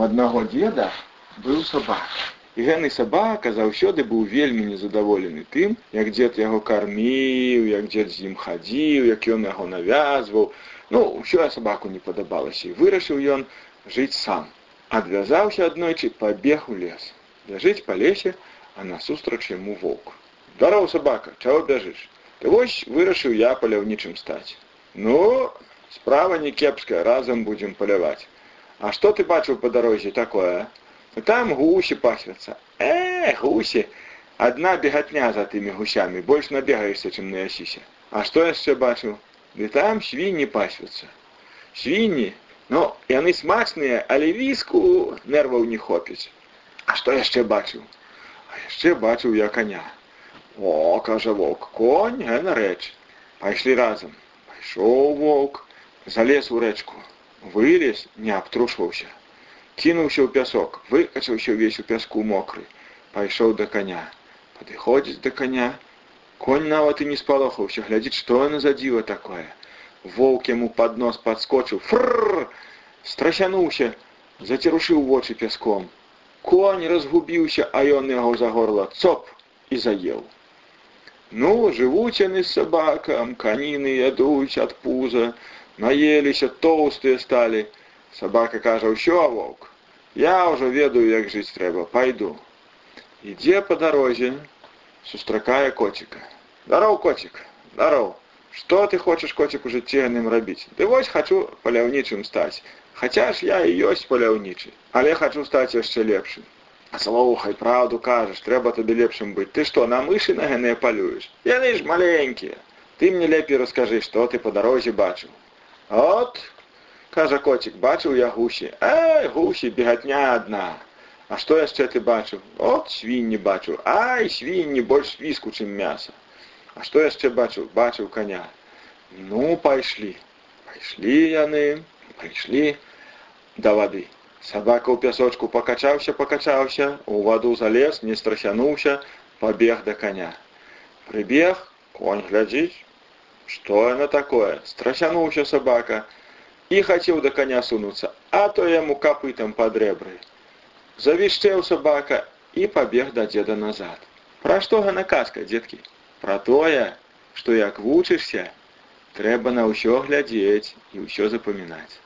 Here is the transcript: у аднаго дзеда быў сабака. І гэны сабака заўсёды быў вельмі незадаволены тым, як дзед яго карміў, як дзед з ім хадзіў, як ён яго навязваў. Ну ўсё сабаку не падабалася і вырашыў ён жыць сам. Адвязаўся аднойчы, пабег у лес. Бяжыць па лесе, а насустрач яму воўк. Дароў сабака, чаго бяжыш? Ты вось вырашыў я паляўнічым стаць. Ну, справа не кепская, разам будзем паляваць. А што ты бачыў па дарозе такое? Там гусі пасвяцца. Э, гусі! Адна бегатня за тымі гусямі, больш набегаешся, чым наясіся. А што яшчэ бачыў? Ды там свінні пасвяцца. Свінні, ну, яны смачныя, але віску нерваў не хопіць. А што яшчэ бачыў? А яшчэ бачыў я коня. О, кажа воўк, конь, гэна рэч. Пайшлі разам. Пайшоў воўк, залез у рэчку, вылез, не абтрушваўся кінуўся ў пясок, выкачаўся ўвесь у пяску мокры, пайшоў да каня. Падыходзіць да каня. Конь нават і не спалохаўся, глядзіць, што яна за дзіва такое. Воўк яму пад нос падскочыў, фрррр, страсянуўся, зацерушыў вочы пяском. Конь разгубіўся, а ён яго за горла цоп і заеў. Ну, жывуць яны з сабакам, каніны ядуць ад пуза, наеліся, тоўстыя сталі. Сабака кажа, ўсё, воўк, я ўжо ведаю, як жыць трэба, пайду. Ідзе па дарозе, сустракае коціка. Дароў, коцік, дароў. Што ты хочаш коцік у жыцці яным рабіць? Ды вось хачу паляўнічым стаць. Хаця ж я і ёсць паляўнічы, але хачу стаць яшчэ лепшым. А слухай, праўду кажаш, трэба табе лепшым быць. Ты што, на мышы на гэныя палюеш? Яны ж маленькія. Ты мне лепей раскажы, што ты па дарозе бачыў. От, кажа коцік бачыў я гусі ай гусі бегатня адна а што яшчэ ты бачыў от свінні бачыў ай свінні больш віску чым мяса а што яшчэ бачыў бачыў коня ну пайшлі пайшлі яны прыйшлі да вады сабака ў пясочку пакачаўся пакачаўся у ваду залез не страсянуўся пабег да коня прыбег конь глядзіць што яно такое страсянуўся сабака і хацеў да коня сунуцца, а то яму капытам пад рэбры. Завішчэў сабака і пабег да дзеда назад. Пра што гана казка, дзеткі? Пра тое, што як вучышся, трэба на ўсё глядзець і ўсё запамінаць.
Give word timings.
у 0.00 0.04
аднаго 0.04 0.40
дзеда 0.48 0.88
быў 1.44 1.60
сабака. 1.68 2.28
І 2.56 2.64
гэны 2.66 2.88
сабака 2.92 3.50
заўсёды 3.56 4.04
быў 4.12 4.22
вельмі 4.32 4.64
незадаволены 4.68 5.44
тым, 5.56 5.76
як 5.96 6.08
дзед 6.16 6.38
яго 6.40 6.60
карміў, 6.70 7.66
як 7.70 7.90
дзед 7.92 8.08
з 8.14 8.30
ім 8.30 8.36
хадзіў, 8.44 9.10
як 9.10 9.28
ён 9.34 9.44
яго 9.48 9.66
навязваў. 9.74 10.48
Ну 10.96 11.02
ўсё 11.20 11.50
сабаку 11.56 11.92
не 11.92 12.00
падабалася 12.06 12.70
і 12.70 12.72
вырашыў 12.80 13.20
ён 13.36 13.44
жыць 13.98 14.16
сам. 14.16 14.48
Адвязаўся 14.88 15.68
аднойчы, 15.68 16.10
пабег 16.24 16.72
у 16.72 16.80
лес. 16.80 17.12
Бяжыць 17.50 17.84
па 17.84 18.00
лесе, 18.00 18.34
а 18.76 18.88
насустрач 18.88 19.52
яму 19.52 19.76
воўк. 19.84 20.16
Дароў 20.64 20.88
сабака, 20.96 21.36
чаго 21.44 21.60
бяжыш? 21.68 22.08
Ты 22.40 22.48
вось 22.48 22.82
вырашыў 22.88 23.36
я 23.36 23.52
паляўнічым 23.54 24.16
стаць. 24.16 24.56
Ну, 24.94 25.52
справа 25.92 26.40
не 26.40 26.56
кепская, 26.56 27.04
разам 27.04 27.44
будзем 27.44 27.76
паляваць. 27.76 28.24
А 28.80 28.92
што 28.96 29.12
ты 29.16 29.24
бачыў 29.30 29.56
па 29.62 29.68
дарозе 29.68 30.10
такое? 30.16 30.66
Там 31.28 31.52
гусі 31.54 31.96
пасвяцца. 32.04 32.56
Э, 32.78 33.34
гусі! 33.40 33.84
Адна 34.40 34.76
бегатня 34.80 35.26
за 35.36 35.44
тымі 35.52 35.74
гусямі, 35.76 36.22
больш 36.28 36.48
набегаешся, 36.54 37.10
чым 37.10 37.28
наясіся. 37.32 37.82
А 38.10 38.24
што 38.24 38.46
яшчэ 38.46 38.74
бачыў? 38.80 39.18
Ды 39.58 39.68
там 39.74 40.00
свінні 40.06 40.46
пасвяцца. 40.54 41.10
Свінні, 41.76 42.32
ну, 42.72 42.82
яны 43.12 43.34
смачныя, 43.36 44.00
але 44.08 44.32
віску 44.38 44.80
нерваў 45.26 45.68
не 45.74 45.76
хопіць. 45.76 46.30
А 46.86 46.96
што 46.96 47.12
яшчэ 47.18 47.44
бачыў? 47.44 47.84
А 48.48 48.64
яшчэ 48.64 48.94
бачыў 49.04 49.36
я 49.36 49.52
коня. 49.58 49.84
О, 50.56 51.00
кажа 51.04 51.36
воўк, 51.36 51.68
конь, 51.76 52.24
гэна 52.32 52.56
рэч. 52.56 52.92
Пайшлі 53.44 53.76
разам. 53.84 54.16
Пайшоў 54.48 55.16
воўк, 55.20 55.66
залез 56.06 56.50
у 56.50 56.64
рэчку, 56.64 56.96
вылез, 57.53 58.07
не 58.17 58.31
абтрушваўся 58.31 59.07
кінуўся 59.75 60.23
ў 60.23 60.31
пясок, 60.35 60.79
выкачаўся 60.89 61.55
ўвесь 61.55 61.79
у 61.81 61.85
пяску 61.89 62.23
мокры, 62.31 62.63
пайшоў 63.15 63.55
да 63.59 63.67
каня. 63.73 64.03
Падыходзіць 64.59 65.19
да 65.25 65.31
каня. 65.39 65.67
Конь 66.45 66.67
нават 66.71 67.01
і 67.03 67.09
не 67.11 67.17
спалохаўся, 67.19 67.83
глядзіць, 67.87 68.15
што 68.21 68.43
яна 68.43 68.59
за 68.63 68.71
дзіва 68.79 69.03
такое. 69.11 69.45
Воўк 70.15 70.49
яму 70.51 70.69
пад 70.79 70.97
нос 71.01 71.19
падскочыў, 71.27 71.81
фрррр, 71.89 72.47
страсянуўся, 73.03 73.91
зацерушыў 74.39 75.03
вочы 75.11 75.35
пяском. 75.41 75.89
Конь 76.45 76.87
разгубіўся, 76.91 77.67
а 77.73 77.83
ён 77.99 78.11
яго 78.11 78.35
за 78.41 78.51
горла 78.55 78.87
цоп 78.93 79.31
і 79.71 79.79
заеў. 79.87 80.23
Ну, 81.31 81.51
жывуць 81.77 82.21
яны 82.21 82.43
з 82.43 82.51
сабакам, 82.51 83.33
каніны 83.35 83.95
ядуць 83.97 84.61
ад 84.61 84.75
пуза, 84.83 85.31
наеліся, 85.77 86.47
тоўстыя 86.47 87.19
сталі. 87.19 87.65
Сабака 88.15 88.59
кажа, 88.63 88.91
ўсё, 88.95 89.27
воўк, 89.29 89.67
я 90.15 90.47
ўжо 90.47 90.71
ведаю, 90.71 91.07
як 91.11 91.27
жыць 91.29 91.51
трэба, 91.51 91.83
пайду. 91.91 92.37
Ідзе 93.23 93.59
па 93.67 93.75
дарозе, 93.75 94.31
сустракае 95.03 95.71
коціка. 95.71 96.21
Дароў, 96.71 96.97
коцік, 97.03 97.41
дароў. 97.75 98.15
Што 98.55 98.85
ты 98.87 98.97
хочаш 98.97 99.33
коцік 99.35 99.65
у 99.67 99.69
жыцці 99.73 99.99
яным 99.99 100.29
рабіць? 100.31 100.67
Ды 100.77 100.87
вось 100.87 101.11
хачу 101.11 101.39
паляўнічым 101.63 102.23
стаць. 102.23 102.63
Хаця 102.95 103.25
ж 103.35 103.43
я 103.49 103.57
і 103.67 103.75
ёсць 103.91 104.07
паляўнічы, 104.07 104.71
але 104.95 105.13
хачу 105.19 105.43
стаць 105.43 105.75
яшчэ 105.75 106.07
лепшым. 106.11 106.47
А 106.95 106.99
слухай, 107.03 107.53
праўду 107.59 107.99
кажаш, 107.99 108.39
трэба 108.47 108.71
табе 108.77 108.95
лепшым 109.01 109.33
быць. 109.35 109.51
Ты 109.51 109.65
што, 109.67 109.83
на 109.93 109.99
мышы 110.07 110.33
на 110.39 110.47
гэныя 110.47 110.79
палюеш? 110.79 111.27
Яны 111.43 111.75
ж 111.75 111.83
маленькія. 111.83 112.55
Ты 112.97 113.11
мне 113.11 113.27
лепей 113.27 113.59
раскажы, 113.59 113.99
што 113.99 114.27
ты 114.31 114.39
па 114.39 114.55
дарозе 114.55 114.95
бачыў. 114.95 115.29
От, 115.89 116.41
кажа 117.15 117.37
коцік 117.43 117.75
бачыў 117.83 118.15
я 118.19 118.27
гусі 118.35 118.69
ай 118.85 119.27
гусі 119.33 119.69
бегатня 119.75 120.21
адна 120.35 120.63
а 121.31 121.37
што 121.41 121.57
яшчэ 121.61 121.87
ты 121.93 122.01
бачыў 122.07 122.41
от 122.69 122.91
свінні 122.93 123.37
бачыў 123.45 123.77
ай 123.91 124.27
свінні 124.37 124.83
больш 124.89 125.13
віску 125.21 125.53
чым 125.55 125.71
мяса 125.79 126.11
а 126.75 126.83
што 126.87 127.05
яшчэ 127.05 127.31
бачыў 127.37 127.69
бачыў 127.77 128.09
коня 128.17 128.41
ну 129.31 129.55
пайшлі 129.67 130.11
пайшлі 130.71 131.15
яны 131.35 131.63
прыйшлі 132.19 132.65
да 133.67 133.73
вады 133.79 134.03
сабака 134.49 134.91
ў 134.91 134.97
пясочку 135.07 135.51
пакачаўся 135.55 136.17
пакачаўся 136.19 136.89
у 137.05 137.21
ваду 137.29 137.53
залез 137.61 138.01
не 138.09 138.19
страсянуўся 138.23 138.97
пабег 139.39 139.87
да 139.87 139.95
коня 140.03 140.33
прыбег 141.07 141.63
конь 142.01 142.25
глядзіць 142.27 142.75
што 143.49 143.89
яно 143.89 144.07
такое 144.07 144.59
страсянуўся 144.65 145.45
сабака 145.45 146.03
і 146.69 146.81
хацеў 146.81 147.21
да 147.21 147.29
коня 147.29 147.61
сунуцца, 147.61 148.11
а 148.31 148.49
то 148.49 148.67
яму 148.67 148.95
капытам 148.95 149.53
пад 149.53 149.77
рэбры. 149.77 150.17
Завішчэў 150.97 151.63
сабака 151.63 152.23
і 152.53 152.67
пабег 152.75 153.13
да 153.13 153.25
дзеда 153.25 153.55
назад. 153.55 153.99
Пра 154.41 154.61
што 154.61 154.81
гана 154.81 155.03
казка, 155.03 155.43
дзеткі? 155.43 155.79
Пра 156.21 156.37
тое, 156.39 156.95
што 157.33 157.53
як 157.53 157.79
вучышся, 157.79 158.49
трэба 159.17 159.51
на 159.51 159.65
ўсё 159.69 160.01
глядзець 160.07 160.73
і 160.93 161.05
ўсё 161.05 161.29
запамінаць. 161.29 161.99